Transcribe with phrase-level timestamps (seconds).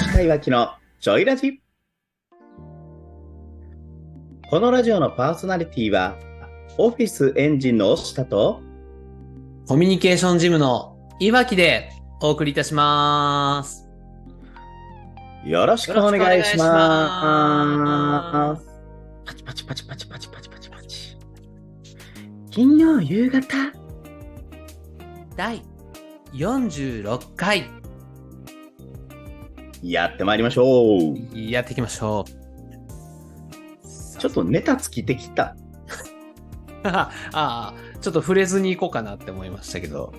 [0.00, 1.60] 下いわきのちょいラジ。
[4.48, 6.16] このラジオのパーソナリティは、
[6.78, 8.62] オフィスエンジンの押下と、
[9.68, 11.90] コミュニケーションジムのいわきで
[12.22, 13.86] お送りいたします。
[15.44, 18.66] よろしくお願いします。
[19.26, 21.16] パチパチパチパチパチパチパチパチ。
[22.50, 23.46] 金曜夕方。
[25.36, 25.62] 第
[26.32, 27.79] 46回
[29.82, 31.16] やってまいりましょう。
[31.34, 34.18] やっていきましょう。
[34.18, 35.56] ちょっとネタ尽きてきた。
[36.84, 40.12] ああ、ちょっと触れずに行こうかなって思いましたけど、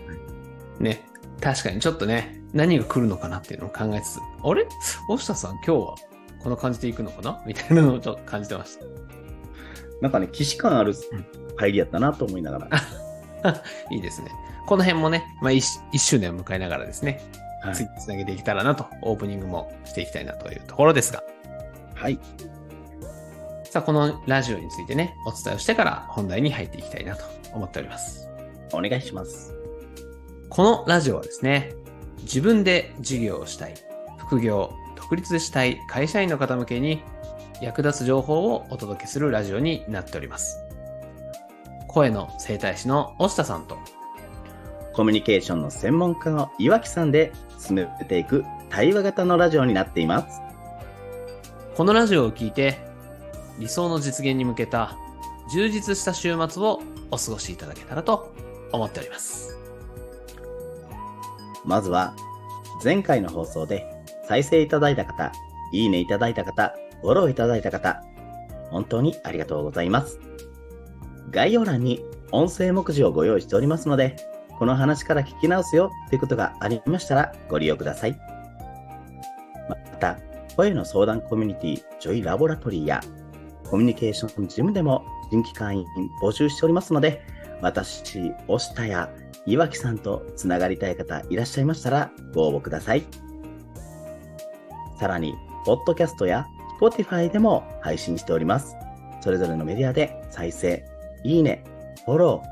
[0.79, 1.03] ね、
[1.39, 4.67] 確かにちょっとね、何が来るのかなっていうのを考えつつ、あれ？
[5.09, 5.95] 押下さん今日は
[6.41, 7.41] この感じで行くのかな？
[7.45, 8.85] みたいなのをちょっと感じてました。
[10.01, 10.95] なんかね、既視感ある
[11.57, 12.67] 入りやったなと思いなが
[13.43, 13.61] ら。
[13.91, 14.31] いいですね。
[14.65, 21.23] この辺もね、まあ 1, 周年を迎えながらですね、はい次につなげていけたらなと、オープニングもしていきたいなというところですが、
[21.95, 22.19] はい。
[23.63, 27.23] さあ、このラジオについてね、お伝えをしてから本題に入っていきたいなと
[27.53, 28.29] 思っております。
[28.73, 29.53] お願いします。
[30.49, 31.73] このラジオはですね、
[32.23, 33.75] 自分で事業をしたい、
[34.17, 37.03] 副業、独立したい会社員の方向けに
[37.61, 40.57] 役立つ情報をお届けするラジオになっております。
[41.87, 43.77] 声の整体師の押下さんと、
[44.93, 50.41] コミュニケーションの専門家の岩木さんで進めていく対話型のラジオになっています。
[51.75, 52.79] このラジオを聞いて
[53.59, 54.97] 理想の実現に向けた
[55.51, 58.33] 充実した週末をお過ごしいただけたらと
[58.71, 59.57] 思っております。
[61.65, 62.15] まずは、
[62.83, 63.85] 前回の放送で
[64.27, 65.31] 再生いただいた方、
[65.73, 68.01] いいねいただいた方、フォローいただいた方、
[68.71, 70.19] 本当にありがとうございます。
[71.29, 74.15] 概要欄に音声目次をご用意しておりますので、
[74.61, 78.15] この話から聞き直すよということがありましたらご利用ください。
[79.67, 80.19] また、
[80.55, 83.01] 声の相談コミュニティ、ジョイラボラトリーや、
[83.67, 85.85] コミュニケーションジムでも新規会員
[86.21, 87.23] 募集しておりますので、
[87.59, 89.09] 私、押下や
[89.47, 93.07] 岩木さんとつながりたい方いらっしゃいましたらご応募ください。
[94.99, 95.33] さらに、
[95.65, 96.45] ポッドキャストや
[96.79, 98.75] Spotify でも配信しております。
[99.21, 100.85] それぞれのメディアで再生、
[101.23, 101.63] いいね、
[102.05, 102.43] フォロ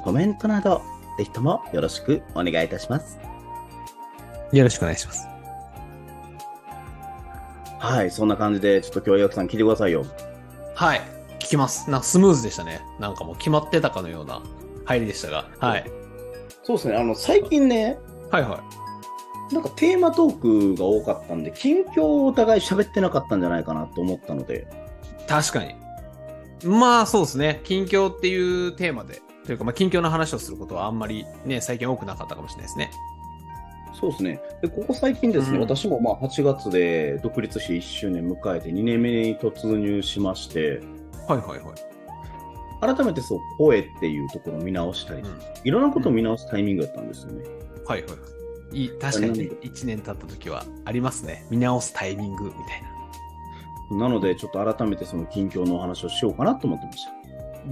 [0.00, 0.82] ー、コメントなど、
[1.16, 3.18] ぜひともよろしくお願いいたします。
[4.52, 5.26] よろしくお願いします。
[7.78, 10.04] はい、そんな感じで、ちょっと今日岩木さん聞いてくださいよ。
[10.74, 11.00] はい。
[11.38, 11.90] 聞きます。
[11.90, 12.80] なんかスムーズでしたね。
[12.98, 14.42] なんかもう決まってたかのような
[14.84, 15.48] 入りでしたが。
[15.58, 15.90] はい。
[16.62, 17.98] そうですね、あの、最近ね、
[18.30, 18.62] はいは
[19.52, 24.66] なんかテーマトークが多かったんで、近況をお互い喋ってなかったんじゃないかなと思ったので、
[25.24, 25.28] い。
[25.28, 25.74] 確かに。
[26.64, 27.60] まあそうですね。
[27.64, 32.90] 近況っていうテーマで、というかまあ近況の話をすることはあんまりね、最近多くなかったかもしれないですね。
[33.98, 34.40] そうですね。
[34.60, 40.80] で、ここ最近ですね、うん私もまあ8月で独立して1周年迎えて2年目に突入しまして、
[41.28, 42.94] はいはいはい。
[42.96, 47.44] 改めてそう、声っていうところを見直したり、うんいろんなことを見直すタイミングだったんですよね。
[47.86, 48.16] はいはいは
[48.72, 48.78] い。
[48.78, 51.46] いい確かにね、1年経った時はありますね。
[51.50, 52.62] 見直すタイミングみたい
[53.90, 57.12] なので、ちょっと改めてその近況のお話をしようかなと思ってました。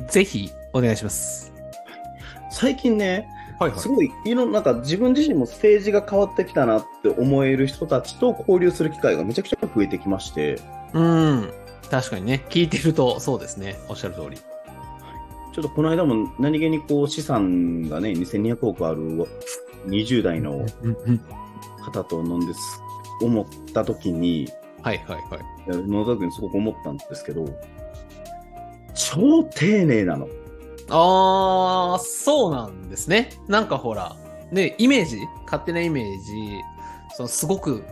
[0.02, 0.08] な。
[0.08, 1.53] ぜひお願いします。
[2.54, 3.28] 最近ね、
[3.58, 10.60] はいすごい、いろんな、なんか自分自身もステージが変わってきたなって思える人たちと交流する機会がめちゃくちゃ増えてきまして、
[10.92, 11.52] うん。
[11.90, 13.76] 確かにね、聞いてるとそうですね。
[13.88, 14.36] おっしゃる通り。
[14.36, 19.26] ちょっとこの間も何気にこう資産がね、2200億ある
[19.88, 20.64] 20代の
[21.84, 22.80] 方と飲んです
[23.20, 24.48] 思った時に、
[24.82, 25.72] はいはいはい。
[25.72, 27.46] いや飲んだ時にすごく思ったんですけど、
[28.94, 30.28] 超丁寧なの。
[30.90, 33.30] あー、そうなんですね。
[33.48, 34.16] なんかほら、
[34.50, 36.60] ね、イメージ勝手なイメージ、
[37.16, 37.84] そのすごく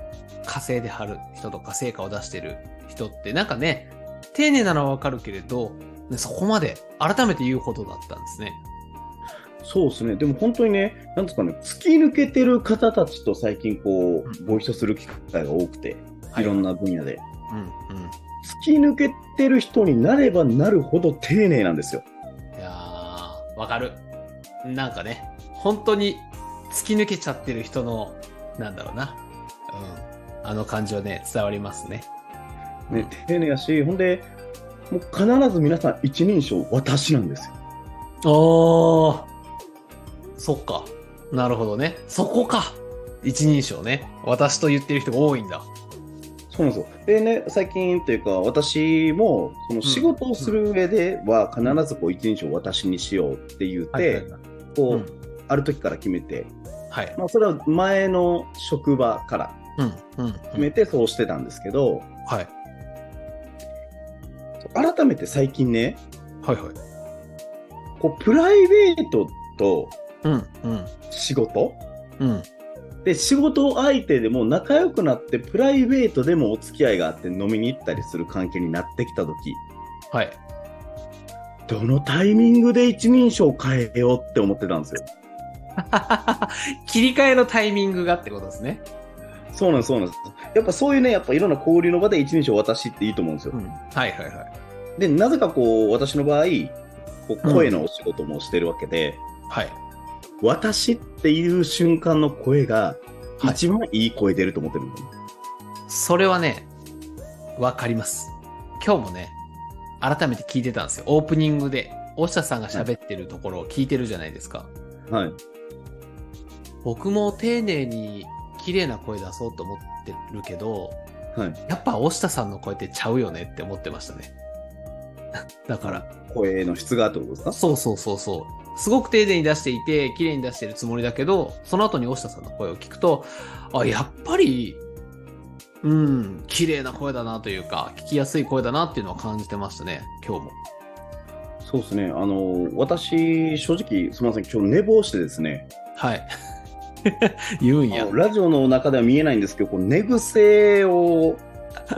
[0.47, 2.56] 稼いではる人とか成果を出してる
[2.88, 3.91] 人って、なんかね、
[4.34, 5.72] 丁寧なのはわかるけれど、
[6.10, 8.52] ねそこまで改めて言うほどだったんですね。
[9.64, 10.17] そうですね。
[10.17, 15.96] でも本当にね、なんですかね、突き抜けてる方たちと最近こう、ご一緒する機会が多くて、
[16.37, 17.19] いろんな分野で。
[17.52, 17.58] うん
[17.96, 18.06] うん。
[18.06, 18.11] 突
[18.64, 22.02] き抜けてる人になればなるほど丁寧なんですよ。
[23.56, 23.93] わかる。
[24.64, 26.16] なんかね、本当に
[26.72, 28.14] 突き抜けちゃってる人の、
[28.58, 29.16] なんだろうな。
[30.43, 30.49] うん。
[30.49, 32.02] あの感じはね、伝わりますね。
[32.90, 34.22] ね、丁寧やし、ほんで、
[34.90, 37.49] もう必ず皆さん一人称私なんです
[38.25, 38.31] よ。
[38.31, 39.25] おー。
[40.37, 40.84] そっか。
[41.32, 41.96] なるほどね。
[42.08, 42.72] そこか。
[43.22, 44.10] 一人称ね。
[44.25, 45.62] 私と言ってる人が多いんだ。
[46.54, 47.06] そうなんですよ。
[47.06, 54.25] でね、最近っていうか、私も、その仕事をする上では、必ずこう、一人称私にしようって言って、
[54.76, 55.06] こう、うん
[55.49, 56.46] ある時から決めて、
[56.88, 57.14] はい。
[57.19, 59.54] まあ、それは前の職場から。
[59.76, 62.49] 決めてそうしてたんですけど、はい。
[64.75, 65.96] 改めて最近ね、
[66.43, 66.64] はいはい。
[67.98, 69.28] こうプライベート
[69.58, 69.88] と
[70.25, 70.32] うん。
[70.64, 70.87] うん。
[71.10, 71.72] 仕事
[72.19, 72.43] うん。
[73.04, 79.54] で、仕事相手でも仲良くなって、プライベートでもお付き合いがあって飲みに行ったりする関係になってきたとき、
[80.12, 80.31] はい。
[81.66, 85.02] どのタイミングで一人称変えようって思ってたんですよ。
[86.87, 88.81] 切り替えのタイミングがってことですね。
[89.52, 90.19] そうなんです、そうなんです。
[90.55, 93.55] やっぱそういうね、やっぱいろんな交流の場で一人称私っていいと思うんですよ。
[93.55, 93.69] うん。
[93.69, 94.22] はいはいは
[94.98, 95.00] い。
[95.00, 96.44] で、なぜかこう、私の場合、
[97.26, 99.14] こう声のお仕事もしてるわけで、
[99.48, 99.69] はい。
[100.43, 102.96] 私っていう瞬間の声が
[103.38, 105.08] はい一番いい声出ると思ってるんですよ、
[105.88, 106.66] それはね、
[107.58, 108.28] わかります。
[108.84, 109.30] 今日もね、
[110.00, 111.04] 改めて聞いてたんですよ。
[111.06, 114.66] オープニングで、大下さんが喋ってるところを聞いてるじゃないですか。
[115.10, 115.32] はい。
[116.84, 118.26] 僕も丁寧に
[118.64, 120.90] 綺麗な声出そうと思ってるけど、
[121.36, 121.54] はい。
[121.69, 124.34] やっぱ大下さんの声ってちゃうよねって思ってましたね。
[125.69, 127.52] だから、声の質がってことですか？
[127.52, 128.46] そうそうそうそ
[128.76, 128.79] う。
[128.79, 133.25] すごく丁寧に出していて、綺麗に出してるつもりだけど、その後に大下さんの声を聞くと、
[133.75, 134.75] あ、やっぱり、
[135.82, 140.50] うん、綺麗な声だなというか、聞きやすい声だなっていうのは感じてましたね、今日も。
[141.61, 142.05] そうですね。
[142.06, 146.29] あの、私、正直、すみません、今日寝坊してですね、はい。
[147.61, 148.06] 言うんや。
[148.12, 151.37] ラジオの中では見えないんですけど、こう寝癖を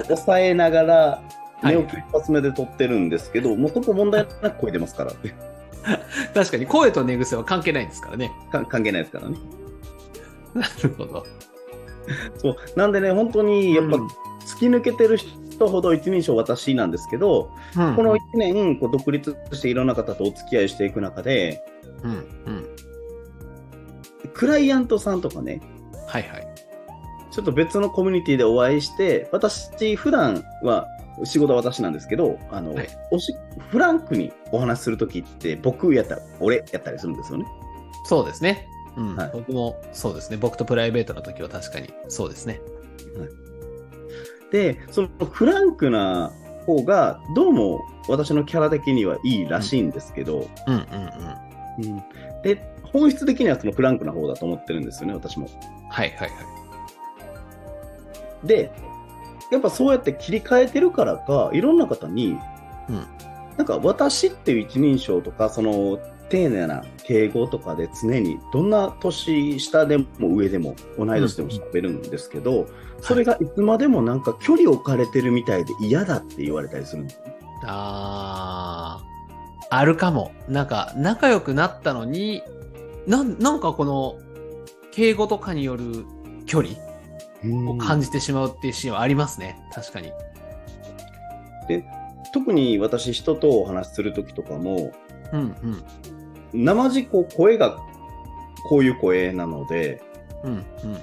[0.06, 1.22] 抑えながら、
[1.62, 5.12] 寝起き一発目で撮ってるんですけど、もうそこ問題なく声出ますから、
[6.34, 8.32] 確かに声と寝癖は関係ないんですからね。
[8.50, 9.38] か関係ないですからね。
[10.54, 11.26] なるほど。
[12.38, 12.56] そう。
[12.76, 14.08] なんでね、本当に、やっぱ、うん
[14.44, 21.64] 突き抜けてる人ほど一人称私なんですけど、うんこの1年、こう独立していろんな方とお付き合いしていく中で、
[22.02, 22.66] うん、うん。
[24.34, 25.62] クライアントさんとかね、
[26.06, 26.46] はいはい。
[27.30, 30.86] ちょっと別のコミュニティでお会いして、私、普段は
[31.24, 33.34] 仕事は私なんですけど、あの、はいおし
[33.70, 37.46] フランクにお話しするときって、僕やったら、俺やったりするんですよね。
[38.06, 38.68] そうですね。
[38.96, 40.36] うん、はい僕もそうですね。
[40.36, 42.60] 僕とプライベートの時は確かにそうですね。
[44.50, 46.32] で、そのフランクな
[46.64, 50.80] 方が、どうも私のキャラ的にはいいらしいんですけど、うんうん
[51.82, 51.94] うん。
[51.94, 52.04] うん
[52.44, 55.48] で、本質的にはそのフランクな方だと思ってるんですよね、私も。
[55.90, 56.34] はいはいは
[58.44, 58.46] い。
[58.46, 58.70] で、
[59.50, 62.38] やっぱそうやって切り替えてるからか、いろんな方に、
[62.88, 63.06] うん
[63.56, 65.98] なんか私っていう一人称とか、その
[66.28, 72.66] 丁寧な敬語とかで常にどんな年下でも上でも同い年でも喋るんですけど、
[73.00, 77.36] それがいつまでもなんか距離置かれてるみたいで嫌だって言われたりするんですね。
[77.64, 80.32] あー、あるかも。
[80.48, 82.42] なんか、仲良くなったのに、
[83.06, 84.18] なん、なんかこの、
[84.90, 86.04] 敬語とかによる
[86.46, 86.74] 距離
[87.52, 89.58] を感じてしまうっていうシーンはありますね。
[89.72, 90.12] 確かに。
[92.32, 94.92] 特に私人とお話しする時とかも、
[95.32, 95.40] うん
[96.52, 96.64] うん。
[96.64, 97.78] 生地こう声が
[98.68, 100.02] こういう声なので、
[100.42, 100.94] うんうん。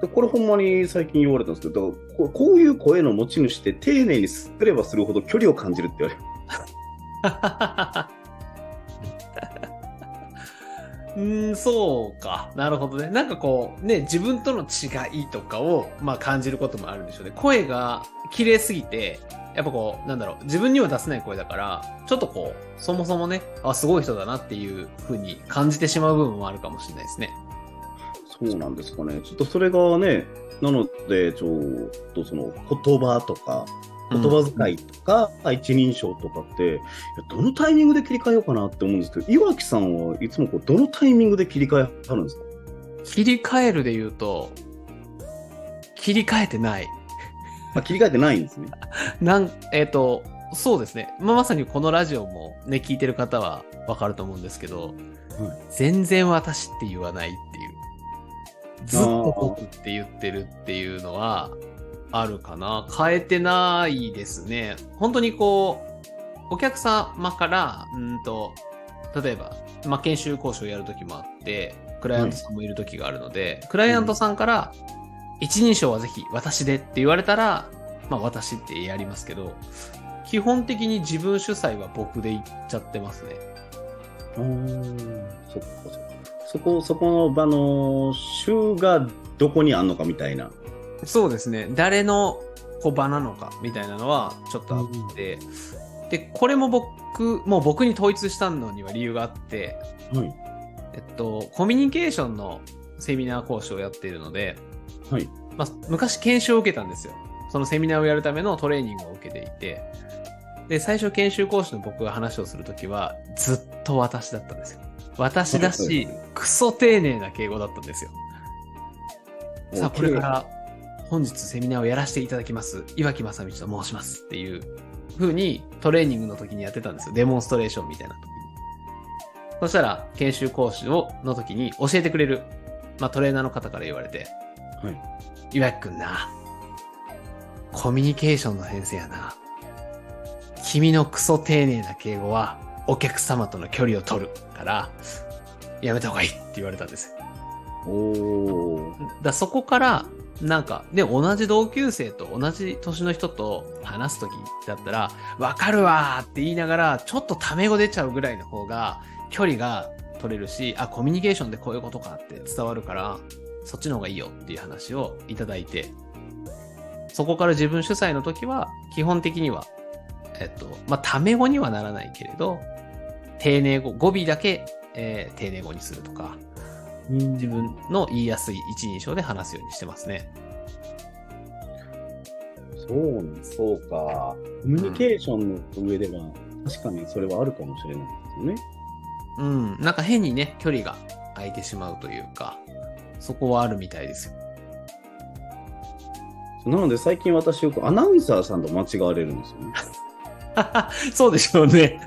[0.00, 8.14] でこれほんまに最近言われたんですけど、こういう声の持ち主って丁寧にすればするほど距離を感じるって言われる。
[11.16, 12.50] うん、そうか。
[12.56, 13.08] なるほどね。
[13.08, 17.32] なんかこう、ね、自分との違いとかを、まあ感じることもあるんでしょうね。
[17.34, 19.20] 声が綺麗すぎて、
[19.54, 27.30] やっぱこう、なんだろう、自分には出せない声だから、ちょっとこう、そもそもね、あ、すごい人だなっていう風に感じてしまう部分もあるかもしれないですね。
[28.28, 29.20] そうなんですかね。
[29.22, 30.26] ちょっとそれがね、
[30.60, 32.52] なので、ちょっとその
[32.84, 33.64] 言葉とか、
[34.10, 36.80] 言葉遣いとか、一人称とかって、
[37.30, 42.42] どのタイミングで切り替えようかなって思うんですけど、岩木さんはいつもこうどのタイミングで切り替えはるんですか？
[43.04, 44.50] 切り替えるで言うと、
[45.96, 46.88] 切り替えてない。
[47.74, 48.68] あ切り替えてないんですね。
[49.20, 51.12] なん、えっ、と、そうですね。
[51.20, 54.94] まあ、まさにこのラジオもね、聞いてる方はわかると思うんですけど、
[55.70, 57.66] 全然私って言わないってい
[58.84, 58.86] う。
[58.86, 61.50] ずっと僕って言ってるっていうのは
[62.16, 62.86] あるかな。
[62.96, 64.76] 変えてないですね。
[64.98, 65.84] 本当にこ
[66.50, 68.52] う、お客様から、うんと、
[69.20, 69.56] 例えば、
[69.86, 74.72] まあ、研修講師をやるときもあって、クライアントさんもいるときがあるので、クライアントさんから、
[75.40, 77.66] 一人称はぜひ私でって言われたら、
[78.08, 79.52] まあ私ってやりますけど、
[80.24, 83.30] 基本的に自分主催は僕で言っちゃってますね。
[84.36, 85.34] あー
[86.46, 90.50] そこ、そこの場の週がどこにあんのかみたいな。
[91.04, 91.68] そうですね。
[91.70, 92.40] 誰の
[92.82, 95.38] こう場なのかみたいなのはちょっとあって、
[96.10, 99.76] で、これも僕、もう僕に統一したのには理由があって、
[100.12, 100.34] はい。
[100.92, 102.60] えっと、コミュニケーションの
[102.98, 104.56] セミナー講師をやっているので、
[105.10, 105.28] はい。
[105.56, 107.14] まあ、昔研修を受けたんですよ。
[107.50, 109.82] そのセミナーをやるためのトレーニングを受けていて、
[110.68, 114.80] で、最初研修講師の僕が話をするときは、ずっと私だったんですよ。
[115.16, 118.10] 私だし、クソ丁寧な敬語だったんですよ。
[119.74, 120.46] さあ、これから
[121.14, 122.82] 本日セミナーをやらせていただきます。
[122.96, 124.60] 岩木正道と申しますっていう
[125.16, 127.14] 風にトレーニングの時にやってたんですよ。
[127.14, 128.28] デモンストレーションみたいな時に。
[129.60, 132.42] そしたら、研修講師をの時に教えてくれる、
[132.98, 134.26] まあ、トレーナーの方から言われて、
[134.82, 135.56] はい。
[135.56, 136.28] 岩木くんな、
[137.70, 139.36] コミュニケーションの先生やな。
[140.64, 144.90] 君のクソ丁寧な敬語はお客様との距離を取るから、
[145.80, 147.24] やめた方がいいって言われたんですよ。
[147.86, 149.22] おー。
[149.22, 150.06] だそこから、
[150.40, 154.30] なんか、で、同じ同級生と同じ年の人と話すとき
[154.66, 159.00] だったら、わかるわーって言いながら、ちょっとタメ語出ちゃうぐらいの方が、
[159.30, 163.18] 距離が取れるし、あ、コミュニケーションでこういうことかって伝わるから、
[163.64, 165.90] そっちの方がいいよっていう話をいただいて、
[167.08, 169.64] そこから自分主催の時は、基本的には、
[170.40, 172.60] えっと、まあ、タメ語にはならないけれど、
[173.38, 174.64] 丁寧語、語尾だけ、
[174.94, 176.36] えー丁寧語にするとか、
[177.08, 180.30] 自分の言いやすい一人称で話すようにしてますね。
[182.88, 184.36] そう、そうか。
[184.62, 186.24] コミュニケーションの上では、
[186.64, 188.54] 確かにそれはあるかもしれないですよね。
[189.38, 189.80] うん。
[189.80, 190.96] なんか変にね、距離が
[191.34, 192.58] 空いてしまうというか、
[193.20, 194.34] そこはあるみたいですよ。
[196.66, 199.72] なので最近私よくアナウンサーさんと間違われるんですよね。
[201.12, 202.00] そうでしょうね。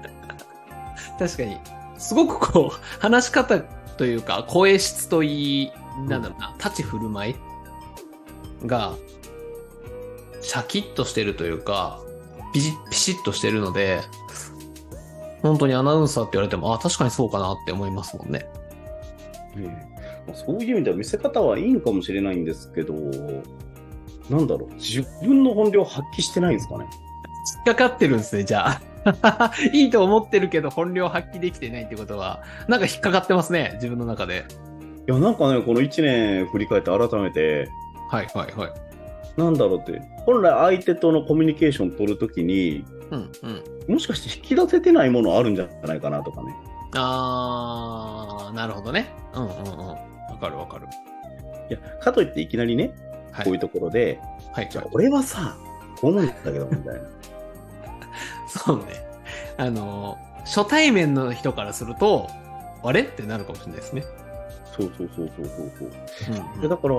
[1.20, 1.60] 確かに。
[1.98, 3.62] すごくこう、話し方
[3.98, 5.72] というか、声質といい、
[6.08, 7.36] なんだろうな、立ち振る舞い
[8.66, 8.96] が、
[10.42, 12.02] シャキッとしてるというか、
[12.54, 14.02] ピシッ、ピシッとしてるので、
[15.42, 18.50] 本当にアナウンサーって言われても、あ、確かにそうかなって思いますもんね。
[19.58, 19.98] ええ
[20.34, 22.94] そういう意味では見せ方はいいんかもしれないんですけど、
[24.30, 26.86] なんだろう、自分の本領発揮してないんですかね。
[27.66, 28.82] 引っかかってるんですね、じゃあ。
[29.74, 34.46] いいと思ってるけど本領発揮できてないってことは、なんか引っかかってますね、自分の中で。
[35.08, 37.70] いや、なんかね、この1年振り返って改めて、
[38.10, 38.72] はいはいはい。
[39.38, 43.32] なんだろうって、本来相手とのコミュニケーション取るときに、うん
[43.88, 43.94] うん。
[43.94, 46.56] もしかして引き出せてないものあるんじゃないかなとかね。
[46.96, 49.14] あー、なるほどね。
[49.34, 49.88] うんうんうん。
[49.88, 49.98] わ
[50.40, 50.88] かるわかる。
[51.70, 52.92] いや、かといっていきなりね、
[53.32, 53.46] はい。
[53.46, 54.20] こういうところで、
[54.54, 55.56] はい、じゃあ俺はさ、
[56.02, 57.02] こう思うんだけど、みたいな。
[58.66, 58.84] そうね。
[59.58, 62.28] あの、初対面の人からすると、
[62.84, 63.02] あれ？
[63.02, 64.04] ってなるかもしれないですね。
[64.78, 65.90] そうそうそうそうそうそう。
[66.56, 66.96] うんでだから、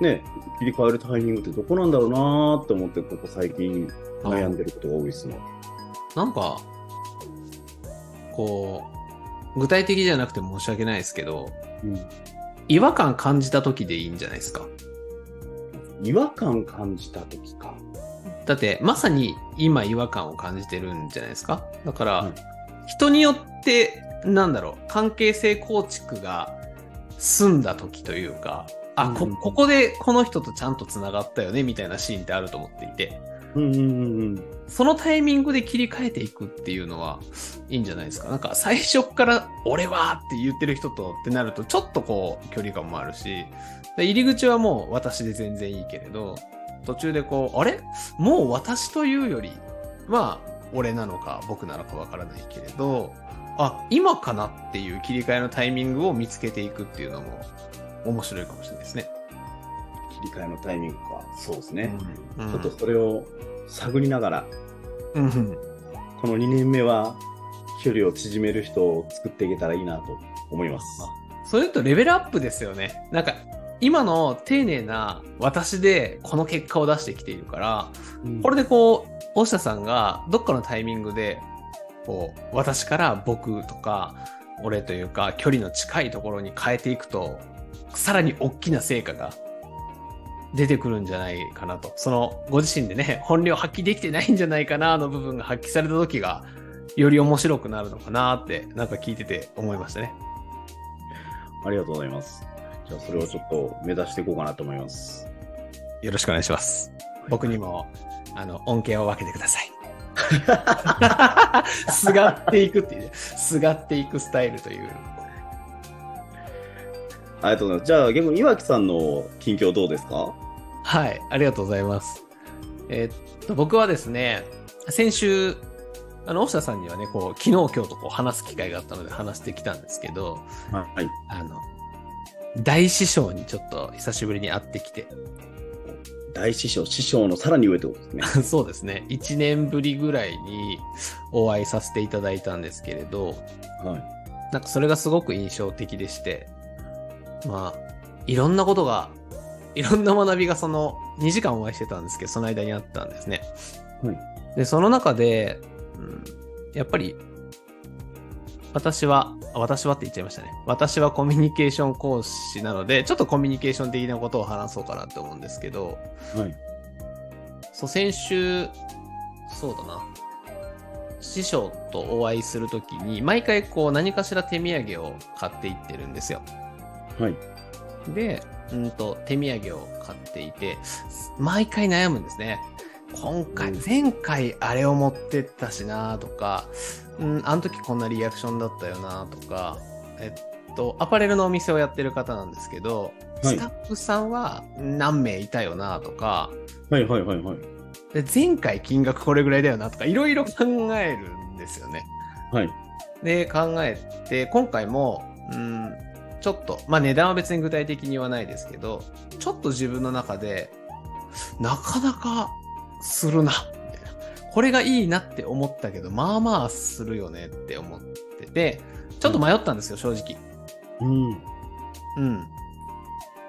[0.00, 0.22] ね、
[0.58, 3.90] 切り替えるタイミングってどこなんだろうなーって思って、ここ最近
[4.22, 5.38] 悩んでることが多いですね。
[6.14, 6.58] なんか、
[8.32, 8.82] こ
[9.56, 11.48] う、具体的じゃなくて申し訳ないですけど、
[11.82, 12.00] うん
[12.68, 14.66] 違和感感じた時でいいんじゃないですか？
[16.02, 17.75] 違和感感じた時か。
[18.46, 21.64] だって、まさに今違和感を感じてるんじゃないですか？
[21.84, 22.34] だから、うん
[22.88, 26.56] 人によって、なんだろう、関係性構築が
[27.18, 33.20] 済んだ時というか、あ、こ、うんここでこの人とちゃんと繋がったよね、みたいなシーンってあると思っていて、
[33.56, 34.44] うんうんうんうん。
[34.68, 37.18] そのタイミングで切り替えていくっていうのは
[37.68, 38.28] いいんじゃないですか？
[38.28, 43.44] なんか最初っから俺はって言ってる人とってなるとちょっとこう距離感もあるし、
[43.96, 46.36] で入り口はもう私で全然いいけれど、
[46.86, 47.80] 途中でこう、あれ？
[48.18, 49.52] もう私というより、
[50.06, 53.12] まあ俺なのか僕なのかわからないけれど、
[53.58, 57.40] あ、今かなっていう切り替えのタイミングを見つけていくっていうのも
[58.04, 59.10] 面白いかもしれないですね。
[60.22, 61.02] 切り替えのタイミングか。
[61.38, 61.94] そうですね。
[62.38, 63.24] うんちょっとそれを
[63.68, 64.46] 探りながら、
[65.14, 65.58] うんうん
[66.20, 67.14] この2年目は
[67.84, 70.18] 距離を縮める人を作っていけたらいいなと
[70.50, 70.86] 思います。
[71.44, 73.06] それとレベルアップですよね。
[73.12, 73.34] なんか、
[73.80, 77.88] 今の丁寧な私でこの結果を出してきているから、
[78.42, 81.38] これでこう、大下さんがどっかのタイミングで、
[82.06, 84.14] こう、私から僕とか、
[84.62, 87.38] 俺というか、距離の近いところに変えていくと、
[87.94, 89.30] さらに大きな成果が
[90.54, 91.92] 出てくるんじゃないかなと。
[91.96, 96.44] その、ご自身でね、本領発揮できてないんじゃないかなの部分が発揮された時が、
[96.96, 100.14] より面白くなるのかなって、なんか聞いてて思いましたね。
[101.64, 102.46] ありがとうございます。
[102.88, 105.26] じゃあそれをちょっと目指していこうかなと思います。
[106.02, 106.92] よろしくお願いします。
[107.28, 107.86] 僕にも、
[108.34, 109.70] あの、恩恵を分けてください。
[111.92, 114.88] すがっていくっていうね、すがっていくスタイルという。
[117.42, 117.86] ありがとうございます。
[117.86, 120.32] じゃあ逆に岩木さんの近況どうですか？
[120.84, 122.24] はい、ありがとうございます。
[122.88, 124.44] えーっと、僕はですね、
[124.88, 125.56] 先週、
[126.26, 130.40] あの、大下さんにはね、こう、昨日今日とこう話す機会があったので話してきたんですけど、
[130.72, 131.08] はい。
[131.28, 131.56] あの、
[132.62, 135.06] 大師匠にちょっと久しぶりに会ってきて、
[136.34, 138.42] 大師匠、師匠のさらに上ってことですね。
[138.44, 139.04] そうですね。
[139.08, 140.78] 1年ぶりぐらいに
[141.32, 143.34] お会いさせていただいたんですけれど、
[143.82, 144.04] はい。
[144.52, 146.46] なんかそれがすごく印象的でして、
[147.46, 147.78] まあ、
[148.26, 149.10] いろんなことが、
[149.74, 153.42] いろんな学びがその2時間お会いしてたんですけど、その間にあったんですね。
[154.02, 154.18] はい。
[154.56, 155.60] で、その中で、
[155.98, 156.24] うん、
[156.74, 157.14] やっぱり、
[158.72, 160.52] 私は、あ私はって言っちゃいましたね。
[160.66, 165.98] 私はコミュニケーション講師なので、ちょっとコミュニケーション的なことを話そうかなって思うんですけど、
[166.34, 166.54] はい。
[167.72, 168.68] そう、先週、
[169.48, 170.02] そうだな。
[171.20, 176.42] 師匠とお会いするときに、毎回こう何かしら手土産を買っていってるんですよ。
[177.18, 177.34] はい。
[178.14, 180.76] で、うんと、手土産を買っていて、
[181.38, 182.60] 毎回悩むんですね。
[183.20, 186.66] 今回、うん前回あれを持ってったしなとか、
[187.18, 189.78] うん、あの時こんなリアクションだったよなとか、
[190.18, 196.50] えっと、アパレルのお店をやってる方なんですけど、はいスタッフさんは何名いたよなとか、
[196.88, 197.58] はいはいはいはい。
[198.14, 200.64] で前回金額これぐらいだよなとか、いろいろ考
[200.96, 202.06] えるんですよね。
[202.50, 202.70] はい。
[203.22, 205.92] で、考えて、今回も、うん、
[206.40, 209.02] ちょっと、まあ値段は別に具体的に言わないですけど、
[209.38, 210.72] ちょっと自分の中で、
[211.60, 212.50] なかなか
[213.06, 214.52] するな、みたいな。
[214.52, 218.80] これがいいなって思ったけど、まあまあするよねって思ってて、
[219.20, 220.36] ちょっと迷ったんですよ、正直。
[221.00, 221.30] うん。
[222.18, 222.48] うん。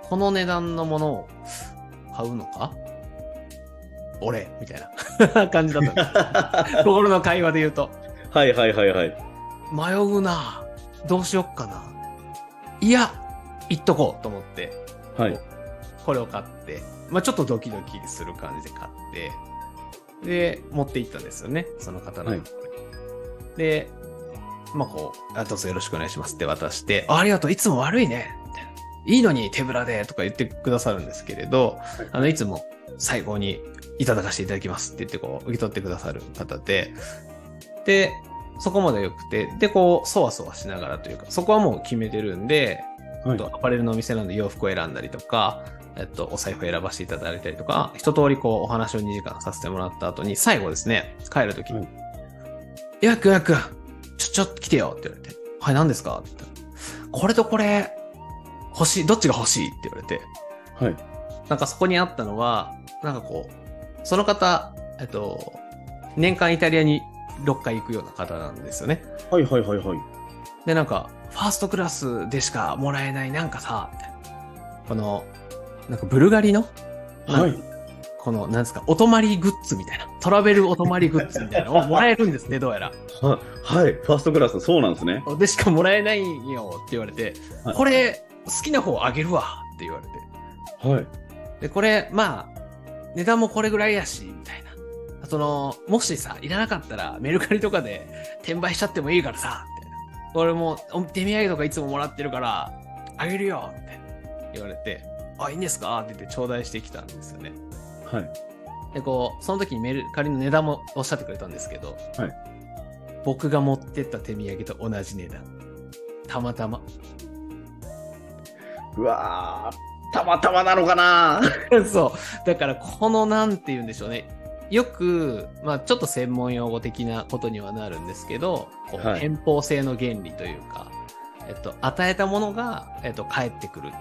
[0.09, 1.27] この値段のものを
[2.15, 2.71] 買うのか？
[4.21, 4.47] 俺？
[4.59, 4.81] みたい
[5.35, 6.77] な 感じだったんです。
[6.83, 7.89] 心の会話で言うと。
[8.31, 9.17] はいはいはいはい。
[9.71, 10.63] 迷うな
[11.07, 11.83] どうしよっかな
[12.79, 13.11] いや
[13.69, 14.71] 行っとこうと思って
[15.17, 15.39] はい。
[16.05, 19.31] これを買ってまあちょっとドキドキする感じで買って
[20.23, 22.41] で持って行ったんですよねその方の、はい。
[23.55, 23.89] で
[24.73, 28.69] まあこうあどうぞよろしくお願いしますって渡してあありがとういつも悪いねみたいな。
[29.05, 31.79] いいのに手ぶらでとか言ってくださるんですけれど、
[32.11, 32.65] あのいつも
[32.97, 33.61] 最後に
[33.99, 36.93] いただかせていただきますって言ってこう受け取ってくださる方で
[37.85, 38.11] で
[38.59, 42.79] そこまで良くて、で、こう、そわそわしながらというか、そこはもう決めてるんで、
[43.23, 43.33] はい。
[43.33, 45.63] えっとアパレルのお店なんで洋服を選んだりとか、
[45.97, 51.87] えっと、お財布選ばせていただいたりとか、一通りこう、お話を2時間させてもらった後に、最後ですね、帰るときに、はい
[52.99, 53.53] 予約予約
[54.17, 56.17] ちょ、ちょっと来てよって言われて、はい、何ですか？
[56.17, 56.51] って言ったら
[57.11, 57.95] これとこれ、
[58.73, 59.67] 欲しい、どっちが欲しい？
[59.67, 60.21] って言われて、
[60.83, 60.95] はい。
[61.47, 63.51] なんかそこにあったのは、なんかこう、
[64.03, 65.53] その方、えっと、
[66.15, 67.01] 年間イタリアに
[67.43, 69.03] 6回行くような方なんですよね。
[69.29, 69.99] はいはいはいはい。
[70.65, 73.91] で、なんか、ファーストクラスでしかもらえない、なんかさ。
[74.87, 75.23] この、
[75.89, 76.67] なんかブルガリの、
[77.25, 77.67] はい
[78.27, 80.05] この、なんですか、お泊まりグッズみたいな。
[80.19, 82.91] トラベルお泊まりグッズみたいなのをもらえるんですね、どうやら。
[83.21, 83.93] は、はい。
[83.93, 85.23] ファーストクラス、そうなんですね。
[85.39, 90.05] でしかもらえないよって言われて、はいこれ、好きな方あげるわって言われ
[90.89, 90.89] て。
[90.89, 91.07] はい。
[91.61, 92.59] で、これ、まあ、
[93.15, 94.63] 値段もこれぐらいやし、みたい
[95.21, 95.25] な。
[95.25, 98.07] その、もしさ、いらなかったらメルカリとかで
[98.39, 99.97] 転売しちゃってもいいからさ、みたいな。
[100.33, 102.73] 俺もお手土産とかいつももらってるから、
[103.17, 104.51] あげるよ、みたいな。
[104.53, 105.01] 言われて、
[105.39, 105.99] あ、いいんですか？
[106.01, 107.51] って言って頂戴してきたんですよね。
[108.05, 108.29] はい。
[108.93, 112.31] で、こう、その時にメルカリの値段もおっしゃってくれたんですけど、はい
[113.25, 115.43] 僕が持ってった手土産と同じ値段。
[116.29, 116.79] たまたま。
[118.95, 121.41] うわー、たまたまなのかな？
[121.85, 122.47] そう。
[122.47, 124.29] だから、この、なんて言うんでしょうね。
[124.69, 130.87] よく、まあ、ちょっと専門用語的なことにはなるんですけど、こうはい偏方性の原理というか、
[131.47, 133.91] えっと、与えたものが、えっと、返ってくる。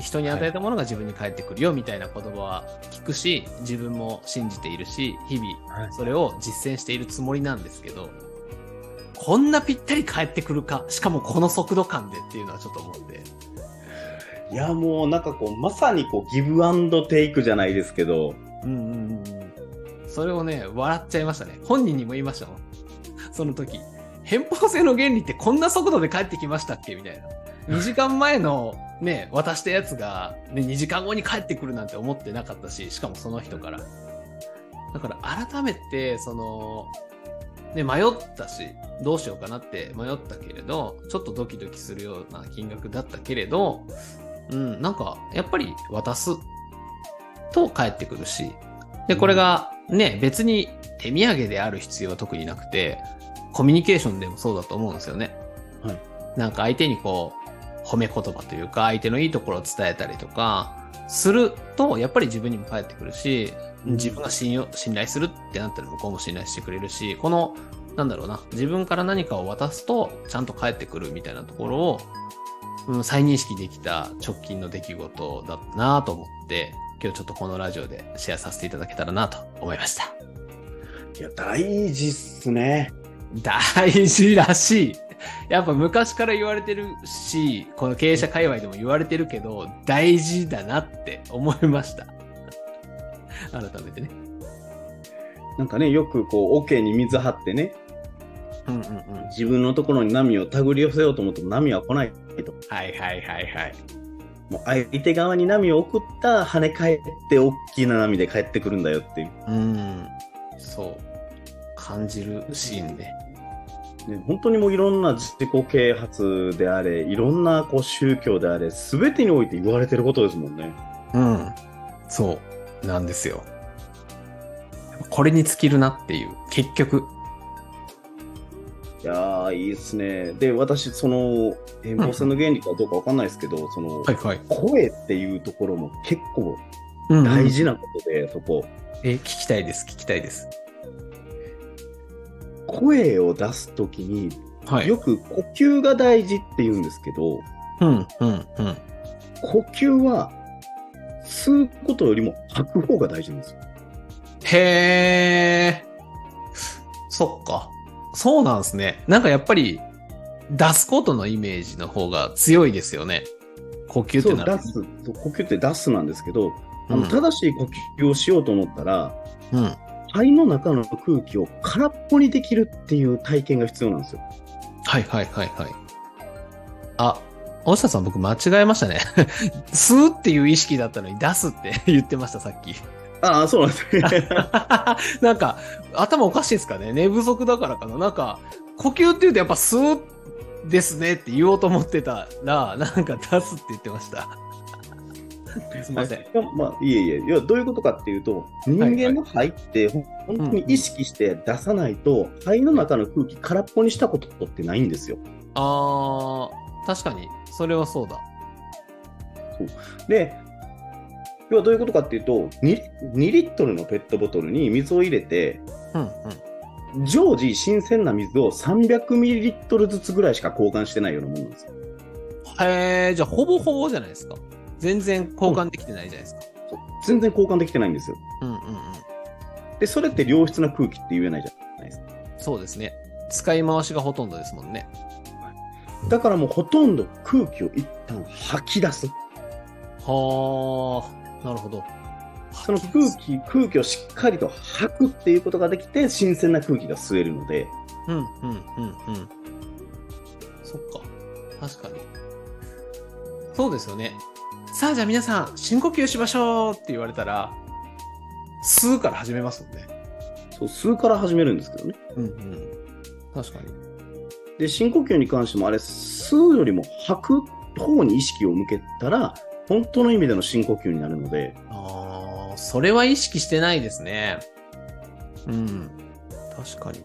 [0.00, 8.10] 人に与えたものが自分に返ってくるよみたいな言葉は聞くし、自分も信じているし、日々はいそれを実践しているつもりなんですけど、
[9.18, 13.20] こんなぴったり返ってくるか、しかもこの速度感でっていうのはちょっと思って。
[14.52, 19.52] いや、もうなんかこう、まさにこう、ギブアンドテイクじゃないですけど、うんうんうんうん。
[20.08, 21.60] それをね、笑っちゃいましたね。
[21.64, 22.56] 本人にも言いましたもん。
[23.32, 23.78] その時。
[24.24, 26.94] 偏方性の原理ってこんな速度で帰ってきましたっけ？
[26.94, 27.22] みたい
[27.68, 27.76] な。
[27.76, 33.80] 2時間前のね、渡したやつが、ね、2時間後に帰ってくるなんて思ってなかったし、しかもその人から。
[34.92, 36.86] だから改めて、その、
[37.74, 38.04] ね、迷っ
[38.36, 38.68] たし、
[39.02, 43.86] どうしようかなって迷ったけれど、ちょっとドキドキするような金額だったけれど、
[44.50, 46.32] うん、なんか、やっぱり渡す
[47.52, 48.52] と帰ってくるし、
[49.08, 52.98] で、これがね、別に手土産である必要は特になくて、
[53.52, 55.34] コミュニケーションでもそうだと思うんですよね。
[55.82, 55.98] はい。
[56.36, 57.39] なんか相手にこう、
[57.90, 60.76] 褒め言葉というか、相手のいいところを伝えたりとか、
[61.08, 63.52] すると、やっぱり自分にも返ってくるし、
[63.84, 67.56] 自分が信用、信頼するってなったら向こうも信頼してくれるし、この、
[67.96, 72.00] なんだろうな、自分から何かを渡すと、ちゃんと返ってくるみたいなところを、
[72.86, 76.72] うん、再認識できた直近の出来事だったなと思って、
[77.02, 80.04] 今日ちょっとこのラジオでシェアさせていただけたらなと思いました。
[81.18, 82.92] いや、大事っすね。
[83.42, 85.09] 大事らしい。
[85.48, 92.06] やっぱ昔から言われてるし、この経営者界隈でも言われてるけど、大事だなって思いました。
[93.52, 94.10] 改めてね。
[95.58, 97.72] なんかね、よくこう、桶に水張ってね、
[98.66, 99.28] うんうんうん。
[99.30, 102.12] 自分のところに波を手繰り寄せようと思っても波は来ない
[102.44, 102.54] と。
[102.68, 103.74] はいはいはいはい。
[104.50, 109.30] もう相手側に波を送った跳ね返って大きな波で帰ってくるんだよっていう。
[109.48, 110.08] うん。
[110.58, 111.10] そう。
[111.76, 113.12] 感じるシーンね。
[114.10, 120.72] ね、本当にもういろんな自己啓発であれ、いろんなこう宗教であれ、すべてにおいて言われてることですもんね。
[121.14, 121.48] うん。
[122.08, 122.38] そ
[122.82, 122.86] う。
[122.86, 123.44] なんですよ。
[125.10, 126.30] これに尽きるなっていう。
[126.50, 127.04] 結局。
[129.02, 130.32] いやー、いいっすね。
[130.32, 134.40] で、私、その、変貌性の原理かどうかわかんないですけど、その、はいはい。
[134.48, 136.58] 声っていうところも結構
[137.08, 138.64] うん大事なことで、そこ。
[139.02, 139.86] え、聞きたいです。
[139.88, 140.48] 聞きたいです。
[142.70, 144.30] 声を出すときに、
[144.66, 147.40] はよく呼吸が大事って言うんですけど、
[147.80, 148.76] うん、うん、うん。
[149.42, 150.30] 呼吸は
[151.24, 153.60] 吸うことよりも吐く方が大事なんですよ。
[154.44, 155.84] へえ。
[157.08, 157.68] そっか。
[158.14, 159.02] そうなんですね。
[159.06, 159.80] なんかやっぱり、
[160.50, 163.24] 出すことのイメージの方が強いですよね。
[163.88, 164.72] 呼吸ってなる出す。
[164.72, 166.52] そう呼吸って出すなんですけど、
[166.88, 169.14] あうんの正しい呼吸をしようと思ったら、
[169.52, 169.76] うん。
[170.12, 174.20] 肺の中の空気を空っぽにできるっていう体験が必要なんですよ。
[174.84, 175.70] はいはいはいはい。
[176.96, 177.18] あ、
[177.64, 179.00] 大下さん僕間違えましたね。
[179.72, 182.74] 吸うっていう意識だったのに出すって 言ってました、さっき。
[183.22, 184.28] ああ、そうなんですね。
[185.20, 185.58] なんか、
[185.94, 188.38] 頭おかしいですかね寝不足だからかななんか、
[188.78, 190.00] 呼吸って言うとやっぱ吸う
[190.68, 194.28] ですねって言おうと思ってたら、なんか出すって言ってました。
[195.82, 196.20] すいません。
[196.20, 197.18] いやまあ、いえいえ。
[197.18, 200.04] いや、どういうことかっていうと、人間の肺って、本
[200.36, 205.18] 当に意識して出さないと、肺の中の空気空っぽにしたことってないんですよ。
[205.54, 208.18] あー、確かに、それはそうだ。
[210.08, 210.34] で、
[211.50, 212.80] 要はどういうことかっていうと、2,
[213.14, 215.60] 2リットルのペットボトルに水を入れて、
[215.94, 217.04] うんうん。
[217.04, 221.72] 常時新鮮な水を300ミリリットルずつぐらいしか交換してないようなもんなんですよ。
[222.60, 224.36] へえ、じゃあほぼほぼじゃないですか。
[224.80, 226.40] 全然交換できてないじゃないですか。
[226.70, 228.16] そう全然交換できてないんですよ。
[228.42, 228.64] うんうんうん。
[229.78, 232.04] で、それって良質な空気って言えないじゃないですか。
[232.38, 232.92] そうですね。
[233.30, 234.88] 使い回しがほとんどですもんね。
[236.08, 239.06] だからもうほとんど空気を一旦吐き出す。
[240.06, 241.04] は
[241.42, 241.84] あ、なるほど。
[242.52, 247.68] その空気、空気をしっかりと吐くっていうことができて、新鮮な空気が吸えるので、
[248.08, 249.28] うんうんうんうん。
[250.64, 251.00] そっか。
[251.60, 251.94] 確かに。
[253.54, 254.12] そうですよね。
[254.72, 257.52] さあじゃあ皆さん、深呼吸しましょうって言われたら、
[258.64, 259.86] 吸うから始めますもんね。
[260.52, 261.94] そう吸うから始めるんですけどね。
[262.16, 262.68] うんうん。
[263.34, 263.68] 確かに。
[264.58, 267.40] で、深呼吸に関しても、あれ、吸うよりも吐く
[267.78, 269.34] 方に意識を向けたら、
[269.68, 274.38] 本当の意味での深呼吸になるので、ああ、それは意識してないですね。
[275.46, 275.90] うん。
[276.56, 277.04] 確かに。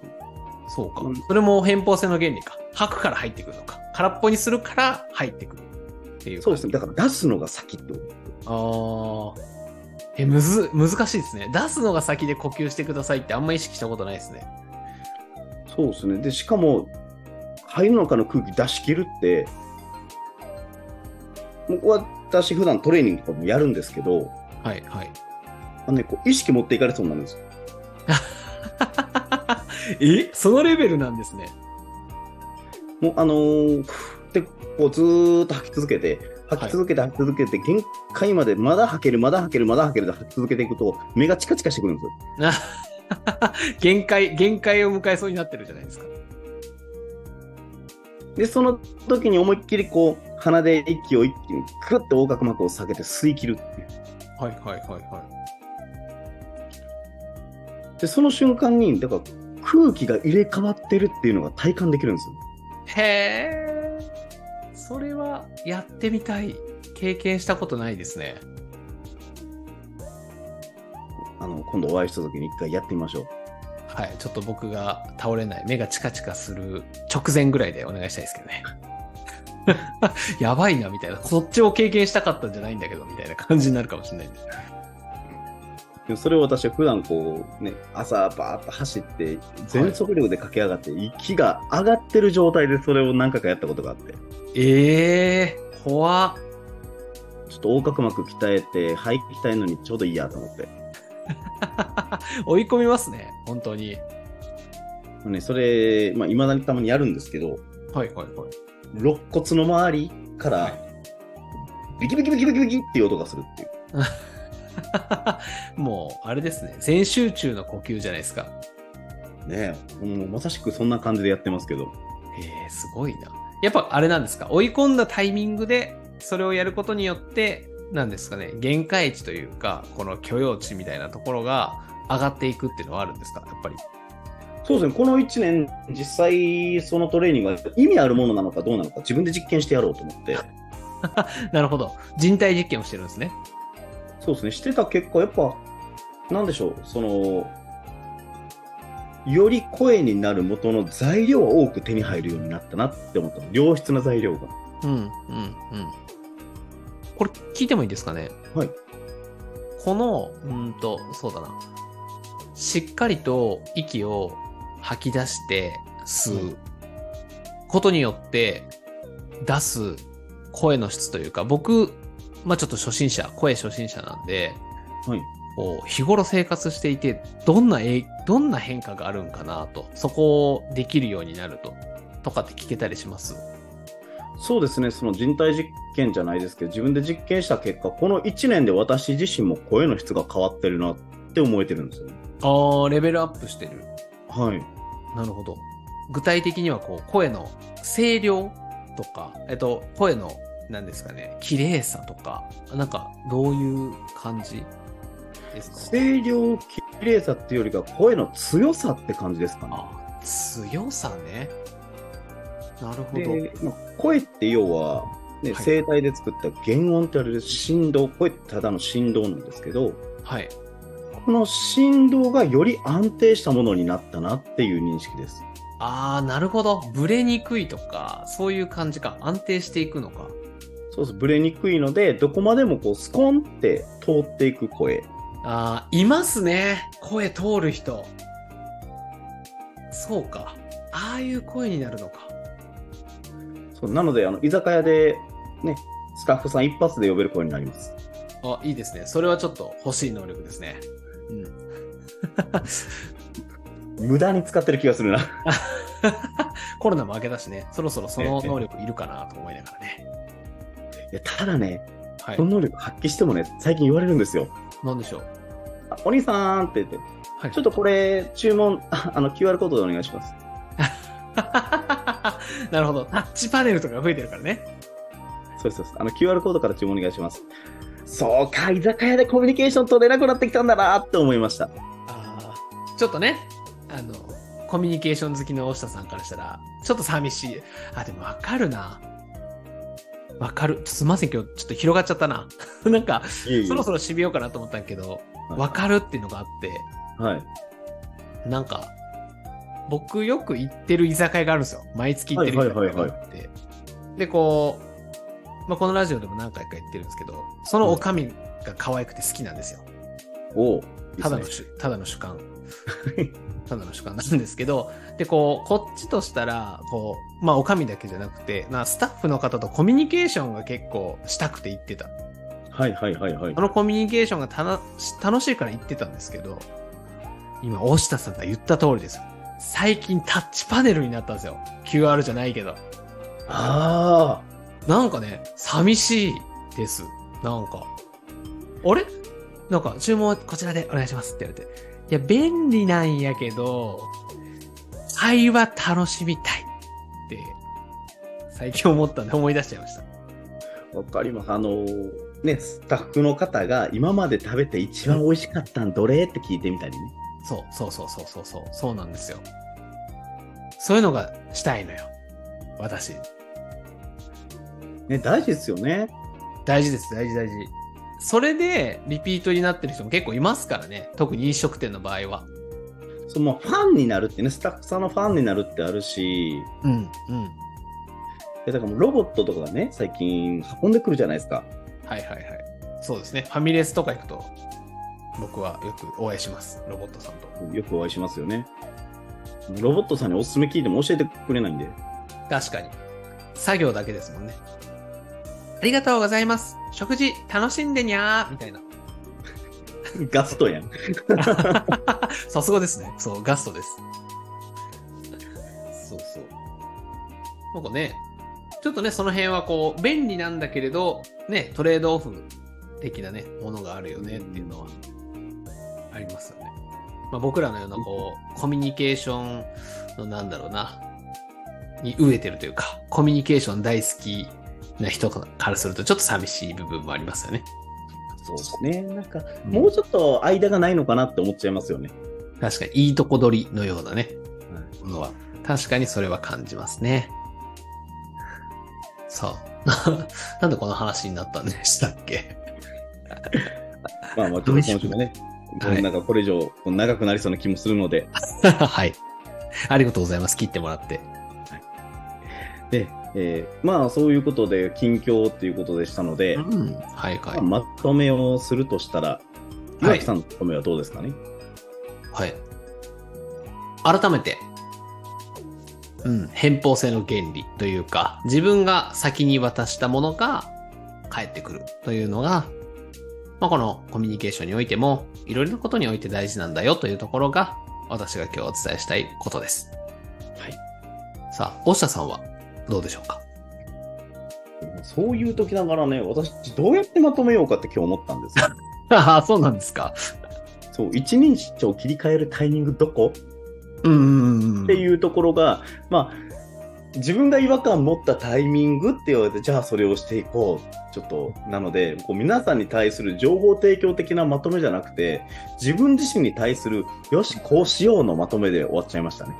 [0.76, 1.02] そうか。
[1.02, 2.58] うんそれも偏方性の原理か。
[2.74, 3.80] 吐くから入ってくるのか。
[3.94, 5.64] 空っぽにするから入ってくる。
[6.26, 6.42] っていう。
[6.42, 6.74] そうですね。
[6.74, 8.00] だから出すのが先ってこ
[8.46, 9.36] と。
[9.38, 9.46] ああ。
[10.18, 11.52] え、むず、難しいですね。
[11.54, 14.48] 出すのが先で呼吸してくださいってあんま意識したことないですね。
[15.76, 16.18] そうですね。
[16.18, 16.88] で、しかも、
[17.68, 19.48] 肺の中の空気出し切るって、
[21.70, 24.32] 僕は私普段トレーニングとかもやるんですけど、
[24.64, 25.12] はい、はい。
[25.88, 27.46] あのね、こう意識持っていかれそうになるんですよ。
[30.00, 30.32] え？
[30.34, 31.50] そのレベルなんですね。
[33.02, 33.86] もうあのー
[34.40, 42.12] ってこうずーっと吐き続けて、吐き続けて吐き続けて、限界までまだ吐ける、まだ吐ける、まだ吐けるで吐き続けていくと、目がチカチカしてくるんですよ。
[43.80, 46.06] 限界、限界を迎えそうになってるじゃないですか。
[48.36, 53.88] で、その時に思いっきりこう、鼻で息を一気にグッと横隔膜を下げて吸い切るっていう。
[54.44, 55.24] はい、はい、はい、は
[58.00, 59.22] で、その瞬間に、だから
[59.64, 62.34] 空気が入れ替わってるっていうのが体感できるんですよ。
[62.88, 63.02] い。
[63.02, 63.65] へえ。
[64.88, 66.56] それはやってみたい。
[66.96, 68.36] 経験したことないですね。
[71.40, 73.26] あの、今度お会いした時に一回やってみましょう。
[73.88, 74.16] はい。
[74.18, 78.64] ちょっと僕が倒れない、目がチカチカする直前ぐらいでお願いしたいですけどね。
[80.40, 81.22] やばいな、みたいな。
[81.22, 84.46] そっちを経験したかったんじゃないんだけど、みたいな感じになるかもしれないです。
[86.08, 94.14] でもそれを私は普段こう、ね、朝バーッと走って、全速力で駆け上がって、息が上がってる状態でそれを何回かやったことがあって。
[94.56, 96.36] ええー、怖っ
[97.50, 100.68] ちょっと横隔膜鍛えて、肺鍛えるのにちょうどいいやと思って。
[102.46, 103.98] 追い込みますね、本当に。
[105.26, 107.58] ね、それ、まあ、未だにたまにやるんですけど、
[107.94, 109.00] はいはいはい。
[109.00, 110.86] 肋骨の周りから、はい
[112.00, 113.70] ビキビキビキビキビキっていう音がするっていう。
[115.76, 116.76] もう、あれですね。
[116.80, 118.46] 全集中の呼吸じゃないですか。
[119.48, 121.92] ねえ、もうまさしくそんな感じでやってますけど。
[122.40, 123.30] えー、すごいな。
[123.62, 124.48] やっぱあれなんですか？
[124.50, 131.74] 追い込んだタイミングで、それをやることによって、なんですかね、限界値というか、この許容値みたいなところが
[132.10, 133.44] 上がっていくっていうのはあるんですか？
[133.46, 133.76] やっぱり。
[134.64, 140.38] そうですね、この1年、実際そのトレーニングが意味あるものなのかどうなのか自分で実験してやろうと思って、
[141.54, 141.92] なるほど。
[142.18, 143.32] 人体実験をしてるんですね。
[144.26, 145.56] そうですね、してた結果、やっぱ、
[146.32, 147.50] なんでしょう、その、
[149.28, 154.48] より声になる元の材料は多く手に入るようになったなって思ったの良質な材料が。
[154.84, 155.08] うん、うん、うん。
[157.18, 158.30] これ聞いてもいいですかね？
[158.54, 158.70] はい。
[159.84, 161.50] この、うーんと、そうだな。
[162.54, 164.36] しっかりと息を
[164.82, 165.74] 吐き出して
[166.06, 166.58] 吸う
[167.68, 168.64] ことによって
[169.46, 169.96] 出す
[170.52, 171.92] 声の質というか、僕、
[172.46, 174.54] まあちょっと初心者、声初心者なんで、
[175.08, 175.22] はい。
[175.56, 181.74] こう日頃生活していて、どんなえ、どんな変化があるんかなと、そこをできるようになると、
[182.24, 183.36] とかって聞けたりします？
[184.38, 190.98] そうですね、その人体実験じゃないですけど、自分で実験した結果、この1年で私自身も声の質が変わってるなっ
[191.34, 192.14] て思えてるんですよね。
[192.42, 193.82] ああ、レベルアップしてる。
[194.28, 194.62] はい。
[195.16, 195.56] なるほど。
[196.12, 197.50] 具体的にはこう声の
[197.82, 198.52] 声量
[198.98, 200.30] とか、えっと、声の
[200.70, 204.64] 何ですかね、綺麗さとか、なんかどういう感じ
[205.54, 205.92] ですか？
[205.92, 209.74] 声量、綺麗さっていうよりか、声の強さって感じですかね。
[209.76, 211.50] あ、強さね。
[212.82, 213.24] なるほど。
[213.24, 215.04] で、まあ、声って要は、
[215.44, 220.50] ねはい声帯で作った原音って言われる振動、声ってただの振動なんですけど、はい。
[221.26, 225.44] この振動がより安定したものになったなっていう認識です。
[225.80, 226.82] ああ、なるほど。
[226.94, 229.18] ブレにくいとか、そういう感じか。
[229.22, 230.28] 安定していくのか。
[230.96, 231.14] そうです。
[231.14, 235.04] ブレにくいので、どこまでもこうスコンって通っていく声。
[235.44, 236.90] ああ、いますね。
[237.02, 238.06] 声通る人。
[239.92, 240.56] そうか。
[240.94, 242.22] ああいう声になるのか。
[243.78, 245.18] そうなので、あの居酒屋で、
[245.64, 245.76] ね、
[246.16, 247.92] スタッフさん一発で呼べる声になります。
[248.42, 249.06] あ、いいですね。
[249.06, 250.78] それはちょっと欲しい能力ですね。
[251.30, 251.66] うん。
[254.08, 255.20] 無駄に使ってる気がするな。
[256.80, 260.25] コロナも明けたしね、そろそろその能力いるかなと思いながらね。
[261.24, 261.82] ただね、
[262.22, 262.44] はいこ。
[262.44, 264.48] の能力発揮してもね、最近言われるんですよ。
[264.84, 265.22] なんでしょう？
[265.92, 266.98] あお兄さんって言って、
[267.40, 267.52] はい。
[267.52, 270.34] ちょっとこれ、注文、ああの、QR コードでお願いします。
[272.72, 273.06] なるほど。
[273.06, 274.64] タッチパネルとか増えてるからね。
[275.62, 275.86] そうそう。
[275.98, 277.44] あの、QR コードから注文お願いします。
[278.06, 281.70] そうか、居酒屋でコミュニケーション取れなくなってきたんだなって思いました。
[282.08, 283.36] あーちょっとね、
[283.90, 284.14] あの、
[284.68, 287.62] コミュニケーション好きの大下さんからしたら、ちょっと寂しい。
[287.96, 289.00] あ、でもわかるな。
[290.40, 290.82] わかる。
[290.86, 292.48] すいません、今日ちょっと広がっちゃったな。
[292.86, 295.20] なんか、いえいえそろそろ締めようかなと思ったけど、はい
[295.50, 296.72] わかるっていうのがあって、
[297.24, 298.50] はい。
[298.50, 298.84] なんか、
[299.92, 301.84] 僕よく行ってる居酒屋があるんですよ。
[301.96, 303.50] 毎月行ってる居酒屋があって。
[304.18, 308.34] で、こう、まあ、このラジオでも何回か言ってるんですけど、そのおかみ
[308.66, 309.80] が可愛くて好きなんですよ。
[310.56, 310.82] おう
[311.22, 312.40] ただのね主、ただの主観。
[313.68, 322.08] ただの主観なんですけど、で、こう、こっちとしたら、こう、まあ、おかみだけじゃなくて、なスタッフの方とコミュニケーションが結構したくて行ってた。
[322.70, 323.62] はいはいはいはいあ。
[323.62, 324.80] のコミュニケーションがたな
[325.24, 326.60] 楽しいから言ってたんですけど、
[327.64, 329.20] 今、大下さんが言った通りです。
[329.60, 331.58] 最近タッチパネルになったんですよ。
[331.86, 332.76] QR じゃないけど。
[333.48, 334.42] あ
[334.88, 336.34] なんかね、寂しい
[336.78, 337.04] です。
[337.44, 337.84] なんか。
[338.86, 339.06] あれ？
[339.70, 341.95] なんか、注文はこちらでお願いしますって言われて。
[342.10, 344.02] いや、便利なんやけど、
[345.18, 347.40] 会話楽しみたいって、
[348.52, 350.04] 最近思ったんで思い出しちゃいました。
[350.94, 351.52] あ、わかります。
[351.52, 356.98] あのーね、スタッフの方が今まで食べて一番美味しかったんどれって聞いてみたりね。
[357.48, 359.40] そう、そうそうそうそうそう、そうなんですよ。
[360.80, 362.08] そういうのがしたいのよ。
[362.78, 363.14] 私。
[365.08, 366.08] ね、大事ですよね。
[366.66, 367.52] 大事です、大事大事。
[368.28, 371.12] それで、リピートになってる人も結構いますからね。
[371.16, 372.44] 特に飲食店の場合は。
[373.28, 377.10] そのファンになるってね、スタッフさんのファンになるってあるし、うん、うん。
[378.66, 381.64] えだからもうロボットとかがね、最近運んでくるじゃないですか。
[382.08, 382.44] はいはいはい。
[383.04, 383.44] そうですね。
[383.44, 384.44] ファミレスとか行くと、
[385.40, 386.82] 僕はよくお会いします。
[386.90, 387.78] ロボットさんと。
[387.78, 388.66] よくお会いしますよね。
[389.80, 391.88] ロボットさんにおすすめ聞いても教えてくれないんで。
[392.50, 392.90] 確かに。
[393.54, 394.56] 作業だけですもんね。
[395.82, 396.78] ありがとうございます。
[396.92, 398.80] 食事楽しんでにゃーみたいな。
[400.32, 400.90] ガストやん。
[402.50, 403.14] さすがですね。
[403.18, 403.98] そう、ガストです。
[406.10, 406.44] そうそう。
[407.74, 408.14] なんかね、
[408.82, 412.44] ちょっとね、その辺はこう、便利なんだけれど、ね、トレードオフ
[413.02, 414.88] 的なね、ものがあるよねっていうのは、
[416.14, 416.72] ありますよね。
[417.32, 419.66] まあ、僕らのようなこう、コミュニケーション
[420.18, 421.02] のなんだろうな、
[422.04, 424.48] に飢えてるというか、コミュニケーション大好き
[425.00, 427.64] な人からすると、ちょっと寂しい部分もありますよね。
[428.44, 429.02] そうですね。
[429.02, 432.10] なんか、もうちょっと間がないのかなって思っちゃいますよね。
[432.62, 434.30] 確かに、いいとこ取りのようなね、
[435.04, 435.32] ものは、
[435.66, 437.30] 確かにそれは感じますね。
[439.28, 439.56] さ
[439.86, 440.28] あ、
[440.62, 442.56] なんでこの話になったんでしたっけ？
[444.38, 445.34] まあまあ、ちょっと今週もね、
[445.82, 448.30] はいなんかこれ以上長くなりそうな気もするので、
[448.64, 449.14] はい。
[449.90, 450.56] ありがとうございます。
[450.56, 451.20] 切ってもらって。
[452.92, 456.96] で、えーまあそういうことで近況っていうことでしたので、うん。
[456.96, 457.62] はいはい。
[457.62, 459.46] まあまとめをするとしたら、はい
[460.02, 461.34] 岩木さんのまとめはどうですかね、
[462.34, 462.54] はい。
[464.04, 464.58] 改めて、
[466.26, 470.66] うん、偏方性の原理というか、自分が先に渡したものが
[471.30, 472.66] 返ってくるというのが、
[473.60, 477.78] まあ、このコミュニケーションにおいても、いろいろなことにおいて大事なんだよというところが、
[478.10, 479.90] 私が今日お伝えしたいことです。
[480.60, 480.74] はい。
[481.54, 482.40] さあ、大下さんは？
[482.90, 483.42] どうでしょうか？
[485.04, 488.66] そういう時ながらね、私どうやってまとめようかって今日思ったんですよ。
[489.10, 490.14] ああ、そうなんですか？
[490.92, 493.34] そう、一人称を切り替えるタイミングどこ？
[494.04, 494.84] うん。
[494.84, 496.46] っていうところが、まあ、
[497.16, 501.14] 自分が違和感持ったタイミングって言われて、じゃあそれをしていこう。
[501.14, 505.42] ちょっと、なので、こう皆さんに対する情報提供的なまとめじゃなくて、
[505.82, 509.56] 自分自身に対する、よし、こうしようのまとめで終わっちゃいましたね。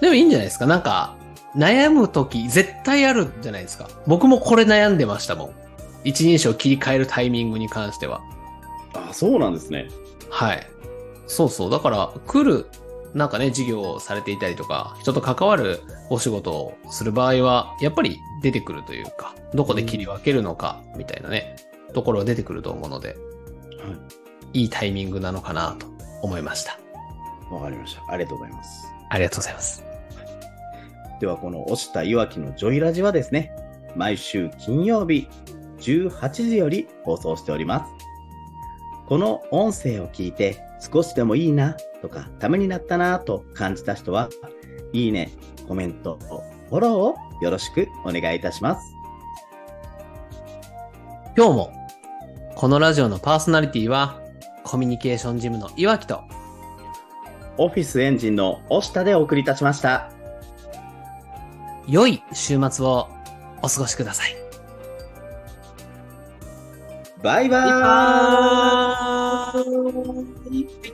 [0.00, 0.66] でもいいんじゃないですか？
[0.66, 1.16] なんか、
[1.56, 3.88] 悩むとき絶対あるじゃないですか。
[4.06, 5.50] 僕もこれ悩んでましたもん。
[6.04, 8.20] 一人称切り替えるタイミングに関しては。
[8.94, 9.88] あ、そうなんですね。
[10.30, 10.66] はい。
[11.26, 11.70] そうそう。
[11.70, 12.66] だから、来る、
[13.14, 21.56] なんかね、事業をされていたりとか、人と関わるお仕事をする場合は、やっぱり出てくるというか、どこで切り分けるのか、みたいなね、
[21.94, 23.14] ところが出てくると思うので、は
[24.54, 25.86] いいタイミングなのかなと
[26.22, 26.78] 思いました。
[27.50, 27.54] い。
[27.54, 28.02] わかりました。
[28.08, 28.86] ありがとうございます。
[29.08, 29.91] ありがとうございます。
[31.22, 33.54] では、この押したいわきのジョイラジはですね、
[33.94, 35.28] 毎週金曜日
[35.78, 37.92] 18時より放送しております。
[39.06, 44.30] この音声を聞いて少しでもいいなとか、ためになったなと感じた人は、
[44.92, 45.30] いいね、
[45.68, 46.18] コメント、
[46.68, 48.92] フォローをよろしくお願いいたします。
[51.36, 51.72] 今日も、
[52.56, 54.20] このラジオのパーソナリティは、
[54.64, 56.24] コミュニケーションジムの岩木と、
[57.58, 60.10] オフィスエンジンの押したでお送りいたしました。
[61.86, 63.08] 良い週末を
[63.62, 64.36] お過ごしください。
[67.22, 70.91] バイバーイ